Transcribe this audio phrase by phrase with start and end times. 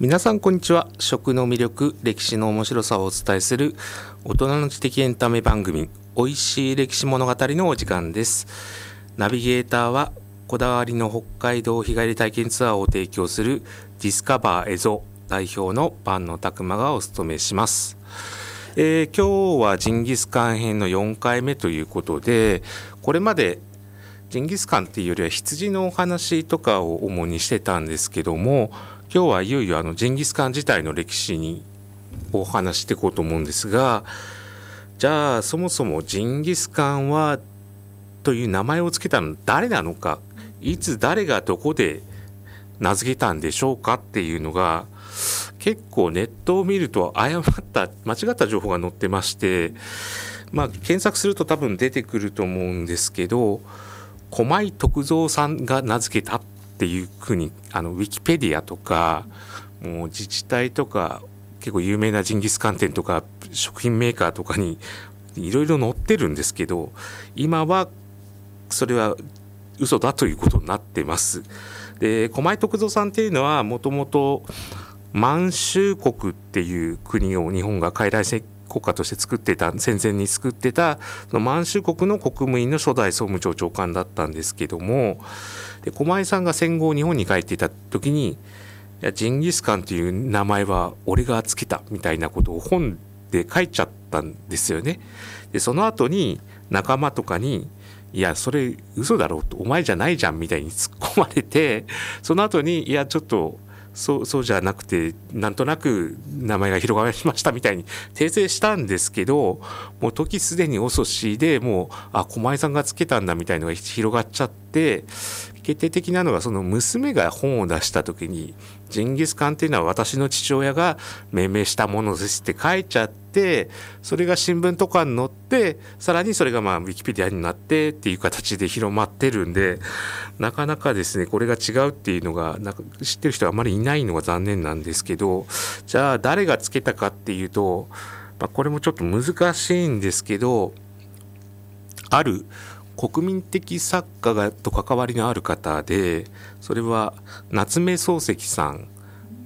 [0.00, 0.88] 皆さんこんにちは。
[0.98, 3.74] 食の魅力歴史の面白さをお伝えする
[4.24, 8.46] 大人の知的エンタメ番組おいしい歴史物語のお時間です。
[9.18, 10.10] ナビゲーターは
[10.48, 13.60] こだわりの北海道日帰り体験ツアーを提供する
[14.00, 17.98] ディスカバーエゾ代表の万野拓馬がお務めします。
[18.76, 22.62] えー、今日はジンギスカン編の4回目ということで
[23.02, 23.58] これまで
[24.30, 28.70] ジンギスカンっていうよりは羊のお話とかを主にしてたんですけども
[29.12, 31.64] 今日はいよいよあのジンギスカン自体の歴史に
[32.32, 34.04] お話していこうと思うんですが
[34.98, 37.40] じゃあそもそもジンギスカンは
[38.22, 40.20] という名前を付けたの誰なのか
[40.60, 42.02] いつ誰がどこで
[42.78, 44.86] 名付けたんでしょうかっていうのが
[45.58, 49.72] 結構ネットを見ると誤った間違った情報が載ってまして
[50.52, 53.60] まあ検索すると多分出てくると思うんですけど
[54.30, 56.40] 駒井徳三さんが名付けたっ
[56.80, 59.26] ていうふうにあのウィキペディアとか
[59.82, 61.20] もう自治体とか
[61.58, 64.78] 結構有名なジンギスカン店とか食品メーカーとかに
[65.36, 66.90] いろいろ載ってるんですけど
[67.36, 67.86] 今は
[68.70, 69.14] それは
[69.78, 71.42] 嘘だということになってます。
[71.98, 74.42] で駒井徳三さんっていうのはもともと
[75.12, 80.98] 満州国っていう国を日本が傀儡国家として作ってた戦前に作ってた
[81.30, 85.20] 満州国の国務院の初代総務庁長官だったんですけども
[85.82, 88.36] で狛江さんが戦後日本に帰っていた時にい
[89.00, 92.98] やジンギスカンという名前は俺がつけたみたいなことを本
[93.30, 95.00] で書いちゃったんですよね。
[95.52, 97.68] でその後に仲間とかに
[98.12, 101.84] いやそれ嘘だろうとお前じゃないじゃんみたいに突っ込まれて
[102.22, 103.58] その後にいやちょっと
[103.94, 109.60] そうそうじゃなくてなんとなく名前が広がりましたみたいに訂正したんですけど
[110.00, 115.04] もう時すでに遅しでもうあ狛江さんがつけたんだみたいのが広がっちゃって
[115.60, 118.54] 決定的なのがその娘が本を出した時に
[118.88, 120.98] ジンギスカンっていうのは私の父親が
[121.30, 123.70] 命名したものですって書いちゃって
[124.02, 129.78] それが新聞とかに載ってさらにそれがまあウィキペディアになってっていう形で広まってるんで
[130.38, 135.46] なかなかですねこれが違うっていうのがなんか知ってる人はあまりいないのが残念なんですけど
[135.86, 137.88] じゃあ誰がつけたかっていうと、
[138.38, 140.72] まあ、これもちょっと難しいんですけど
[142.10, 142.44] ある
[143.00, 146.26] 国民的作家がと関わりのある方で
[146.60, 147.14] それは
[147.50, 148.88] 夏目漱石さん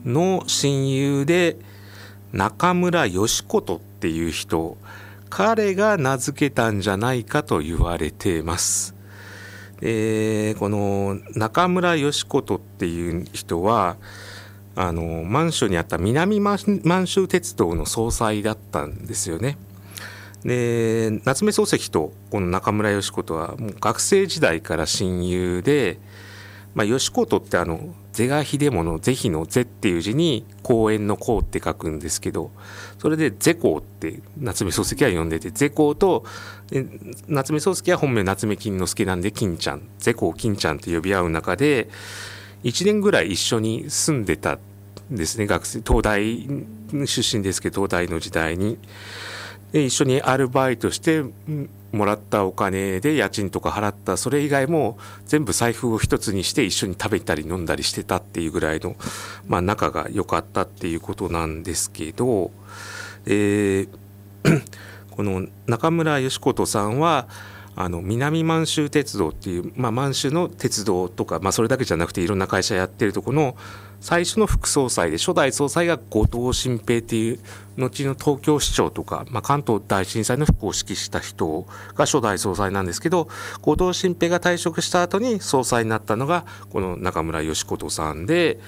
[0.05, 1.57] の親友で
[2.33, 4.77] 中村義琴っていう人
[5.31, 8.95] 彼が名付けたんじゃないかと言われています。
[9.81, 13.97] えー、この中村義琴っていう人は
[14.75, 16.59] あの満州にあった南満
[17.07, 19.59] 州鉄道の総裁だったんですよね。
[20.44, 25.99] で夏目漱石とこの中村義子とはもう学生時代から親友で、
[26.75, 32.50] まあ、義子とってあの是が非でもの是非の是っていう字に公園の公って書くんですけど
[32.99, 36.25] それで是公って夏目漱石は呼んでて是公と
[37.26, 41.88] 夏目漱石は本名夏目金之助なんで金ちゃん是公金ちゃんって呼び合う中で
[42.65, 44.59] 1年ぐらい一緒に住んでたん
[45.11, 46.47] ですね学生東大
[47.06, 48.78] 出身ですけど東大の時代に。
[49.83, 51.25] 一緒にアルバイトして
[51.93, 58.95] もらったお金で家賃とか払ったそれ以外も全部財布を一つにして一緒に食べたり飲んだりしてたっていうぐらいの、
[59.47, 62.53] まあ、仲が良かったっていうことなんですけど、
[63.27, 63.89] えー、
[65.11, 67.27] この中村義琴さんは
[67.77, 73.57] あの南満州鉄道っていう、まあ、満州の鉄道とか、まあ、それだけじゃなくていろんな会社やってるとこの
[74.01, 77.41] 最初の副総裁で初代総裁が後藤新平っていう
[77.79, 83.29] 後の東京市長とか、まあ、関東大震災の復興を指揮した人が初代総裁なんですけど
[83.62, 88.59] 後藤新平が退職した後に総裁になったのがこの中村義琴さんで。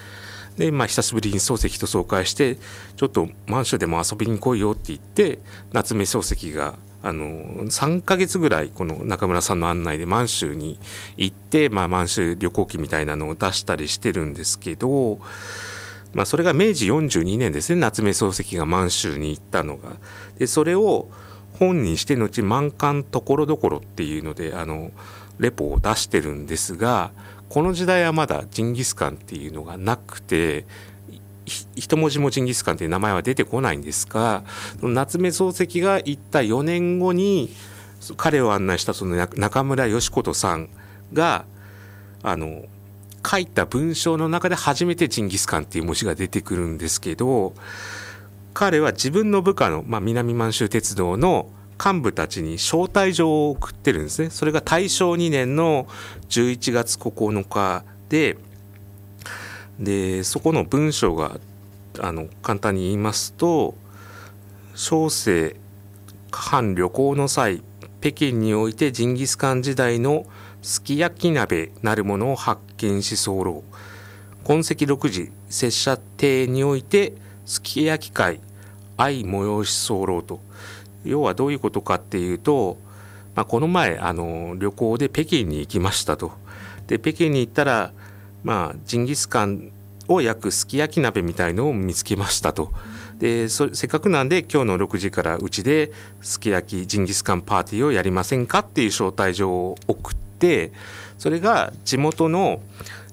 [0.56, 2.56] で、まあ、久しぶりに漱石と総会して
[2.96, 5.38] ちょっと満州でも遊びに来いよって言って
[5.74, 10.78] 夏目漱石があの3ヶ月ぐらいこの中村さんの案内で満州に
[11.16, 15.18] 行って、まあ、満州旅行記みたいなのを出したりしてるんですけど、
[16.14, 19.96] まあ、それが明治42年ですね夏目漱石が満州に行ったのが。
[20.38, 21.08] でそれを
[21.58, 24.90] 本にして後満館ところどころっていうのであの
[25.38, 27.12] レポを出してるんですが
[27.48, 30.66] この時代はまだジンギスカンっていうのがなくて
[31.74, 34.42] 一文字もジンギスカンという名前は出てこないんですが
[34.82, 37.50] 夏目漱石が行った4年後に
[38.16, 40.68] 彼を案内したその中村義琴さん
[41.12, 41.44] が
[42.22, 42.64] あの
[43.24, 47.54] 書いた文章の中で初めてジンギスカンっていう文字が出てくるんですけど
[48.54, 51.48] 彼は自分の部下の、まあ、南満州鉄道の
[51.84, 54.30] 幹部たちに招待状を送ってるんですね。
[54.30, 55.86] それが大正2年の
[56.30, 58.38] 11月9日で
[59.78, 61.38] でそこの文章が
[61.98, 63.74] あの簡単に言いますと
[64.74, 65.56] 小生
[66.32, 67.62] 藩旅行の際
[68.00, 70.26] 北京においてジンギスカン時代の
[70.62, 73.64] すき焼き鍋なるものを発見し候
[74.44, 77.14] 痕跡6時拙者邸において
[77.44, 78.40] すき焼き会
[78.96, 80.40] 愛催し候と
[81.04, 82.78] 要はどういうことかっていうと、
[83.34, 86.32] まあ、この前あの旅行で北京に行きましたと。
[86.88, 87.92] で北京に行ったら、
[88.46, 89.72] まあ、ジンギスカン
[90.06, 92.70] を焼くすき焼き鍋みたいのを見つけましたと。
[93.18, 95.90] でせっかくなんで今日の6時からうちで
[96.22, 100.70] すき焼きジンギスカンパーティーをやりませんかっていう招待状を送って
[101.18, 102.60] それが地元の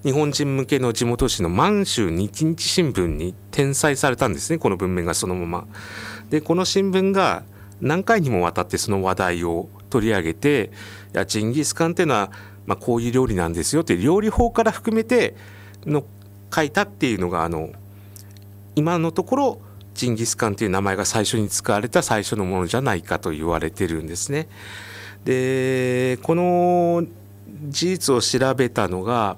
[0.03, 5.68] 日本人向けの地元紙の満州日日新聞に転載されたんですねこの文面がそのまま。
[6.30, 7.44] でこの新聞が
[7.81, 10.69] 何回にもわたってその話題を取り上げて
[11.13, 12.31] いやジンギスカンっていうのは、
[12.65, 15.36] まあ、こういう料理なんですよって料理法から含めて
[15.86, 16.04] の
[16.54, 17.71] 書いたっていうのがあの
[18.75, 19.62] 今のところ
[19.94, 24.48] ジンギスカンという名前が最初に使われた最初のものじゃないかと言われてるんですね。
[25.24, 27.06] でこの
[27.69, 29.38] 事実を調べたのが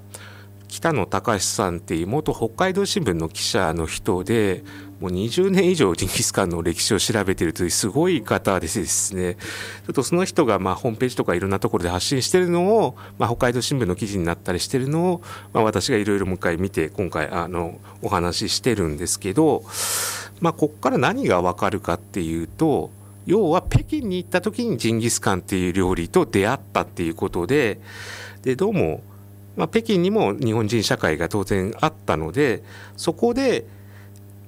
[0.67, 4.63] 北野隆さんっていう元北海道新聞の記者の人で
[4.99, 9.35] もう20年以上ジンギスカンの歴史を調べているというすごい方でですね。
[9.35, 15.21] ちょっとその人がまあホームページとかいろんなところで発信してるのを、まあ、北海道新聞の記事になったりしてるのを、
[15.53, 19.63] まあ、私がいろいろもう一回見て今回あのお話ししてるんですけど、
[20.39, 22.89] まあ、ここから何が分かるかっていうと
[23.25, 27.79] 要は北京に行った時にジンギスカンっていう料理と出会ったっていうことで
[28.43, 29.01] でどうも、
[29.55, 32.63] まあ、北京にも日本人社会が当然あったので
[32.95, 33.65] そこで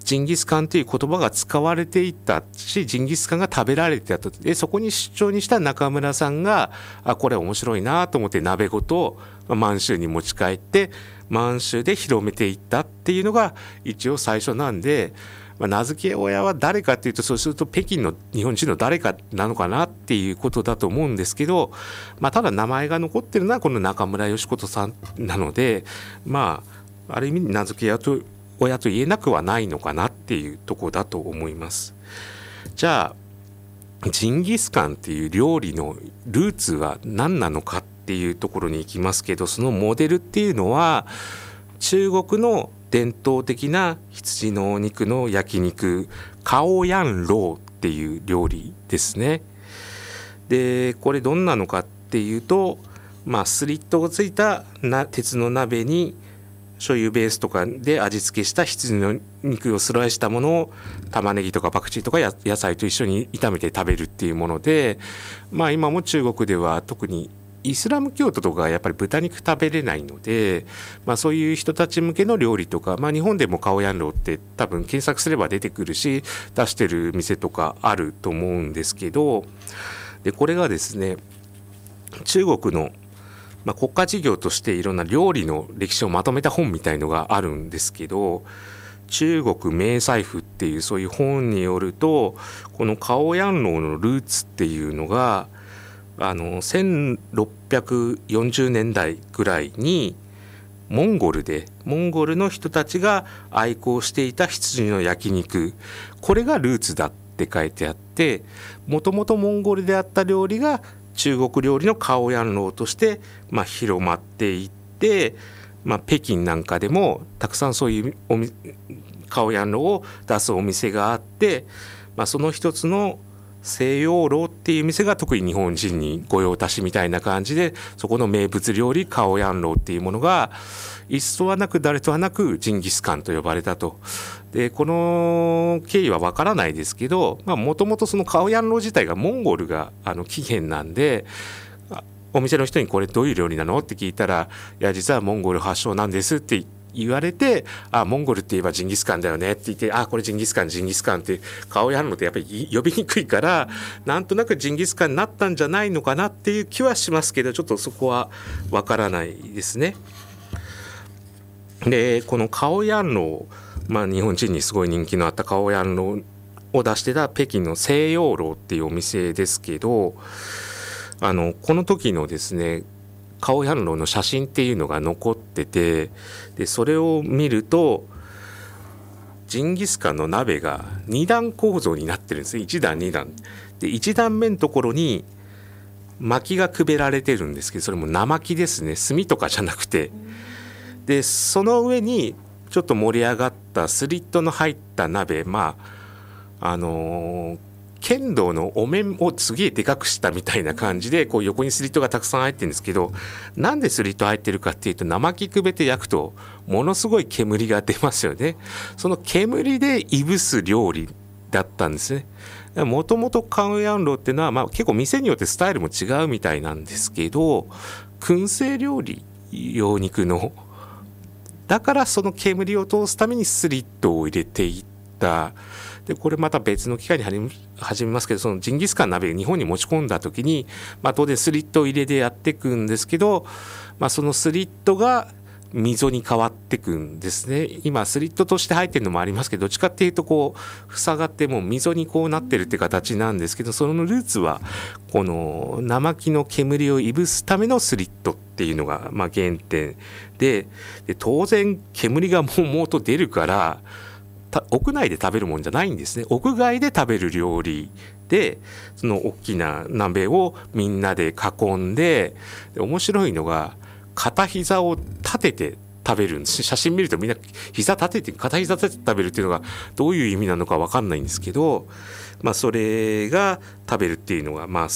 [0.07, 6.71] ジンギスカンという言葉が使われていったしジンギスカンが食べられてたとでそこに出張にした中村さんが
[7.03, 9.19] あこれ面白いなと思って鍋ごと
[9.49, 10.91] 満州に持ち帰って
[11.27, 15.13] 満州で広めていったっていうのが一応最初なんで。
[15.59, 21.71] まあ、名付け親は誰かっていうとそうすると北京の日本人の誰かなのかなっていうことだと思うんですけど、
[22.19, 25.83] まあ、ただ名前が残ってるのはこの中村義琴さんなので
[26.27, 26.61] ま
[27.09, 28.19] あある意味名付け親と
[28.59, 31.93] 親と言えなくはないのかなっていうとこだと思います。
[32.75, 35.95] じゃあジンギスカンっていう料理の
[36.27, 41.07] ルーツは何なのかっていうところに行きますけどそのモデルっていうのは
[41.79, 46.07] 中国の伝統的な羊のお肉の焼肉
[46.43, 49.41] カオヤンローっていう料理ですね。
[50.47, 52.79] でこれどんなのかっていうと、
[53.25, 56.15] まあ、スリットがついたな鉄の鍋に
[56.77, 60.73] 醤油ベースとかで味付けした羊の肉をスライスしたものを
[61.11, 64.99] 玉ねぎとかパクチーとか野菜と一緒に炒めて食べるっていうもので
[65.51, 67.29] まあ今も中国では特に
[67.63, 70.65] イスラム教徒とかやっぱり豚肉食べれないので、
[71.05, 76.23] まあ、そういう人たち向けの料理とか、まあ、日本でもカオヤンローって多分検索すれば出てくるし
[76.55, 79.43] 出してる店とかあると思うんですけど
[80.23, 81.17] でこれがですね
[82.23, 82.91] 中国の、
[83.67, 88.45] まあ、国家事業としていろんな料理の歴史をまとめた本みたいのがあるんですけど
[89.07, 92.37] 中国名財布っていうそういう本によると
[92.71, 95.49] このカオヤンローのルーツっていうのが
[96.17, 100.15] あの1640年代ぐらいに
[100.87, 105.73] モンゴルでモンゴルの人たちが愛好していた羊の焼肉。
[106.21, 108.43] これがルーツだって書いてあって
[108.87, 110.81] もともとモンゴルであった料理が
[111.17, 113.19] 中国料理のカオヤンローとして、
[113.49, 115.35] まあ、広まっていって、
[115.83, 118.51] まあ、北京なんかでもたくさんそういうおみ
[119.27, 121.65] カオヤンローを出すお店があって、
[122.15, 123.19] まあ、その一つの
[123.63, 130.51] 西洋楼っていう店が特に日本人に御用達みたいな感じでそこの名物料理カオヤンローっていうものが
[131.09, 133.99] 一とはなく誰とはなくジンギスカンと呼ばれたと。
[134.51, 141.25] でこの経緯はわからないですけどもともとそのカオヤンロー自体がモンゴルがあの起源なんで
[142.33, 144.49] お店の人にこれどういう料理なのって聞いたら
[144.79, 151.39] いや実はモンゴル発祥なんですって言われてあモンゴルって言えばジンギスカンだよねって言ってあこれジンギスカンジンギスカンって
[151.69, 153.69] 顔やるのってやっぱり呼びにくいから
[154.05, 158.29] なんとなくジンギスカンになったんじゃないのかなっていう気はしますけどちょっとそこは
[158.71, 159.95] わからないですね。
[161.85, 166.19] でこのカオヤンロー、まあ、日本人にすごい人気のあったカオヤンロ
[166.73, 170.15] を出してた北京の西洋楼っていうお店ですけど
[171.19, 172.83] あのこの時のですね
[173.39, 176.09] 顔反応の写真っていうのが残ってて
[176.55, 178.05] でそれを見ると
[179.47, 183.29] ジンギスカンの鍋が2段構造になってるんです1段2段。
[183.79, 185.23] で1段目のところに
[186.19, 188.95] 薪がくべられてるんですけどそれも生木ですね。
[188.95, 190.11] 炭とかじゃなくて。
[191.05, 192.35] でその上に
[192.69, 195.75] ちょっと盛り上がったスリットの入った鍋ま
[196.59, 197.67] ああのー
[197.99, 203.11] 剣道のお面をすげえでかくしたみたいな感じでこう横にスリットがたくさん入ってるんですけど
[203.55, 206.33] なんでスリット入ってるかっていうと生木くべて焼くと
[206.67, 208.57] ものすごい煙が出ますよね。
[208.97, 211.09] その煙でいぶす料理
[211.51, 212.13] だったんです
[212.75, 212.83] ね。
[212.83, 217.67] もともとカウヤンロっていうのは、まあ、結構店によってスタイルも違うみたいなんですけど
[218.19, 220.51] 燻製料理羊肉の
[221.67, 224.85] だからその煙を通すためにスリットを入れていっ
[225.19, 225.53] た。
[226.05, 230.65] でこれまた別の機会に始めますけどそのジンギスカン鍋を日本に持ち込んだ時に、
[231.01, 233.45] まあ、当然スリットを入れてやっていくんですけど、
[233.99, 235.27] まあ、そのスリットが
[235.77, 237.69] 溝に変わってくんですね。
[237.83, 240.55] 今スリットとして入ってるのもありますけどどっちかっていうとこ
[240.89, 244.59] う塞がってもう溝にこうなってるって形なんですけどそのルーツは
[245.11, 249.95] この生木の煙をいぶすためのスリットっていうのがま原点
[250.39, 250.67] で
[251.05, 253.79] で当然煙がもうもうと出るから
[254.71, 256.25] 屋内で食べるもんじゃないんですね。
[256.29, 257.91] 屋外で食べる料理
[258.29, 258.57] で
[258.95, 262.33] その大きな鍋をみんなで囲んで
[262.77, 263.75] 面白いのが
[264.17, 266.63] 片膝を立てて食べるんです。
[266.63, 267.37] 写真見るとみんな
[267.71, 269.61] 膝立てて片膝立てて食べるっていうのが
[269.95, 271.87] どういう意味なのか分かんないんですけど、
[272.41, 274.87] まあ、それが食べるっていうのが、まあ、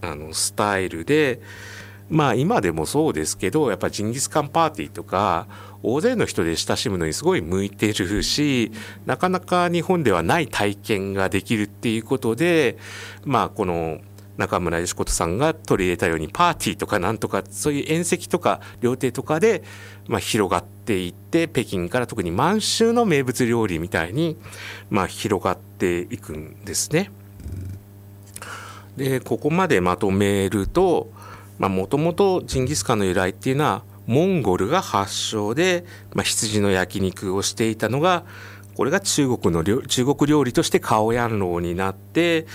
[0.00, 1.40] あのスタイルで
[2.10, 5.46] まあ今でもそうですけどやっぱジンギスカンパーティーとか
[5.82, 8.72] 大勢の人で親しむのにすごい向いてるし
[9.06, 12.78] なかなか日本ではない体験ができるっていうことで
[13.24, 14.00] まあこの
[14.36, 19.62] 中村義琴さんが取り入れたようにパーティーとかなんとかそういう宴席とか料亭とかで、
[20.08, 24.36] まあ、広がっていって北京から特に満州の名物料理みたいに、
[24.90, 27.10] まあ、広がっていくんですね。
[28.96, 31.12] でここまでまとめると
[31.58, 38.24] もともとジンギスカンの由来っていうのはモンゴルが発祥で、まあ、羊の焼肉をしていたのが
[38.76, 42.46] これが中国の中国料理としてカオヤンローになって、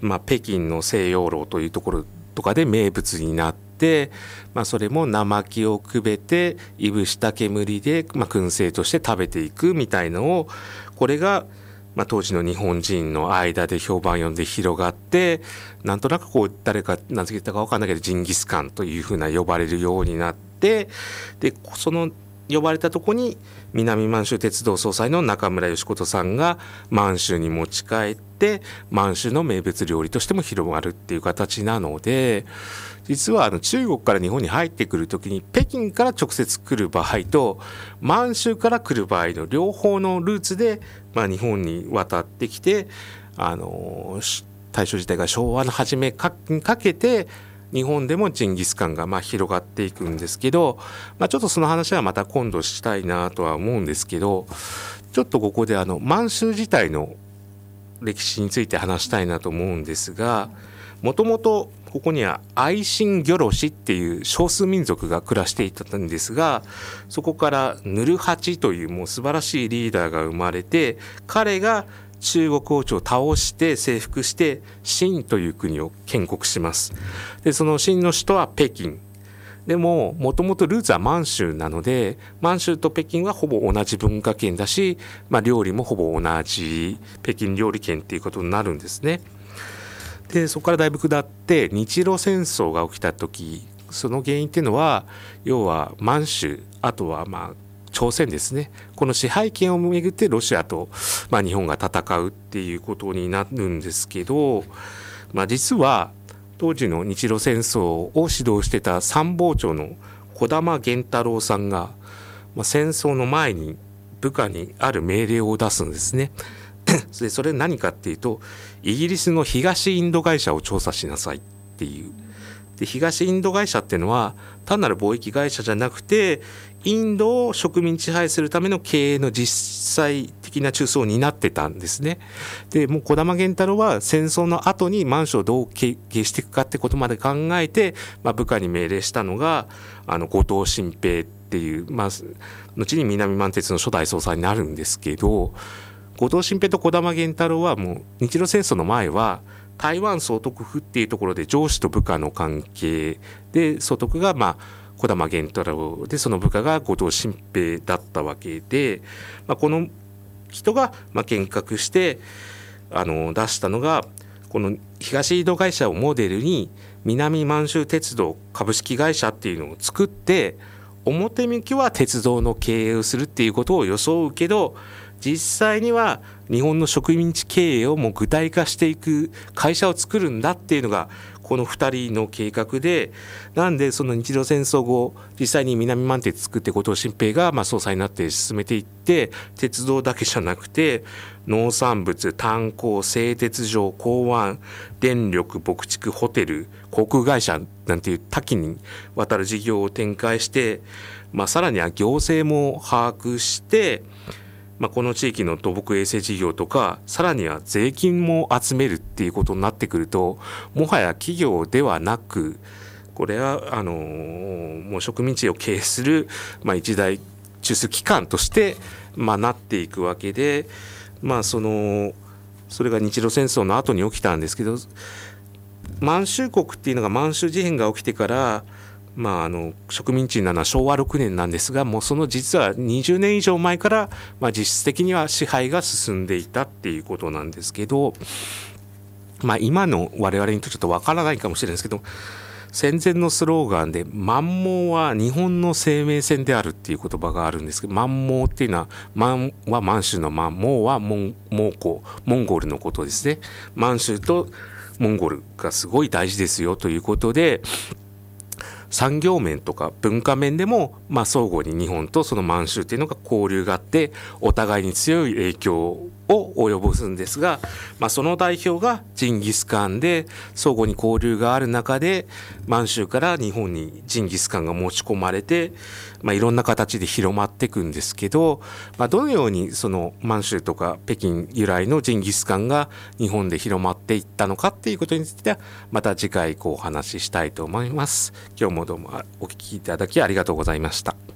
[0.00, 2.04] まあ、北京の西洋楼というところ
[2.34, 4.10] とかで名物になって、
[4.54, 10.48] まあ、それも生木をくべていぶした煙で、まあ、燻製として食べていくみたいのを
[10.96, 11.46] これが
[11.94, 15.40] まあ、当時の日本人の間で評判を呼んで広がって
[15.82, 20.88] なんとなくこう誰か名付けたか分かんないけどジンギスカンというふうな呼ばれるようになって
[21.40, 22.10] でその
[22.54, 23.36] 呼ばれたとこに
[23.72, 26.58] 南満州鉄道総裁の中村義琴さんが
[26.90, 32.46] 満州に持ち帰って満州の名物料理としても広がるっていう形なので
[33.04, 37.58] 実はあの中国から日本に入ってくる時に北京から直接来る場合と
[38.00, 40.80] 満州から来る場合の両方のルーツで、
[41.14, 42.86] まあ、日本に渡ってきて
[43.36, 44.20] あの
[44.72, 46.14] 大正時代が昭和の初め
[46.48, 47.26] にかけて
[47.72, 50.78] 日本でもジンギスカンがま広がっていくんですけど、
[51.18, 54.46] まあ、ちょっとその話はまた今度したいなとは思うんですけど
[55.12, 57.14] ちょっとここであの満州自体の
[58.00, 60.48] 歴史について話したいなと思うんですが
[61.02, 66.62] もともとここにはアイシンギョロシっていう少数民族が暮らしていたんですが
[67.08, 71.86] そこからヌルハチというもう素晴らしいリーダーが生まれて彼が
[72.20, 76.92] 中国王朝を倒して征服して清という国を建国します
[77.42, 78.98] でその清の首都は北京
[79.66, 84.98] でももともとルーツは満州なので満州と北京はほぼ同じ文化圏だし、
[85.28, 89.20] まあ、料理もほぼ同じ北京料理圏っていうことになるんですね。
[90.32, 95.04] でそこからだいぶ下って日露戦争が起きた時その原因っていうのは
[95.44, 100.88] 要は満州あとはまあ朝鮮ですねこの支配権をめぐってロシアと、
[101.30, 104.64] まあ、日本が戦うっていうことになるんですけど、
[105.32, 106.10] まあ、実は
[106.58, 109.96] 当時の日露戦争を指導してた参謀長の
[110.34, 111.90] 児玉源太郎さんが、
[112.54, 113.76] まあ、戦争の前に
[114.20, 116.30] 部下にある命令を出すんですね。
[117.20, 118.40] でそれ何かっていうと
[118.82, 121.40] イギリスの東インド会社を調査しなさいっ
[121.76, 122.12] ていう
[122.76, 126.40] で東インド会社っていうのは単なる貿易会社じゃなくて
[126.84, 132.18] インドを植民地配するための経営の実際的な中枢を担ってたんですね。
[132.70, 139.66] でもう児玉源太郎は戦争の後に満州をどう経営していくかってことまで考えて、まあ、部下に命令したのが
[140.06, 142.08] あの後藤新平っていう、まあ、
[142.76, 145.52] 後に南満鉄の初代総裁になるんですけど
[146.16, 149.42] 後藤新平と児玉源太郎はもう日露戦争の前は
[149.76, 153.18] 台湾総督府っていうところで上司と部下の関係
[153.52, 159.00] で総督がまあ児玉源太郎でその部下が後藤新平だったわけで、
[159.46, 159.88] まあ、この
[160.50, 162.18] 人がまあ見学して
[162.90, 164.04] あの出したのが
[164.48, 166.70] この東井戸会社をモデルに
[167.04, 170.58] 南満州鉄道株式会社っていうのを作って
[171.04, 174.76] 表向きは鉄道の経営をするっていうことを装うけど
[175.20, 181.08] 実際には日本の植民地経営をもう具体化していく会社を作るんだっていうのが
[181.50, 183.10] この2人の計画で
[183.56, 191.02] なんでその日露戦争後実際に南満鉄作って後藤新平がまあ総裁になって進めていって鉄道だけじゃなくて
[191.48, 194.60] 農産物炭鉱製鉄所港湾
[195.00, 198.78] 電力牧畜ホテル航空会社なんていう多岐に
[199.16, 200.80] わたる事業を展開して、
[201.32, 204.04] まあ、さらには行政も把握して
[204.80, 210.38] まあ、この地域の土木衛生事業とかさらには税金も集めるっていうことになってくると
[210.74, 212.58] もはや企業ではなく
[213.14, 216.28] これはあのもう植民地を経営する、
[216.64, 217.20] まあ、一大
[217.60, 218.76] 中枢機関として、
[219.14, 220.66] まあ、なっていくわけで、
[221.20, 222.14] まあ、その
[222.70, 224.76] それが日露戦争の後に起きたんですけど
[226.00, 228.64] 満州国っていうのが満州事変が起きてから
[229.20, 234.08] まあ、あの植民地になるのは昭和6年なんですがもうその実は20年以上前から、
[234.40, 238.14] まあ、実質的には支配が進んでいたっていうことなんですけど、
[239.42, 242.00] まあ、今の我々にとちょっとわからないかもしれないですけど
[242.72, 253.38] 戦前のスローガンで「満蒙は日本の生命線である」っていう言葉があるんですけど満蒙っていうのは満は満州の満蒙は蒙古モンゴルのことですね。
[253.74, 254.46] 満州と
[255.00, 257.62] モンゴルがすごい大事ですよということで
[258.90, 265.76] 産業面とか文化面でも、まあ、相互に日本とその満州っていうのが交流があってお互いに強い影響
[266.28, 267.58] を及ぼすんですが、
[267.98, 272.26] まあ、その代表がジンギスカンで相互に交流がある中で
[272.66, 275.72] 満州から日本にジンギスカンが持ち込まれて、
[276.22, 278.60] まあ、いろんな形で広まっていくんですけど、
[278.96, 282.88] まあ、どのようにその満州とか北京由来のジンギスカンが
[283.18, 285.58] 日本で広まっていったのかっていうことについては
[285.90, 288.32] また次回こうお話ししたいと思います。
[288.56, 291.29] 今日もどうもお聞きいただきありがとうございましたした。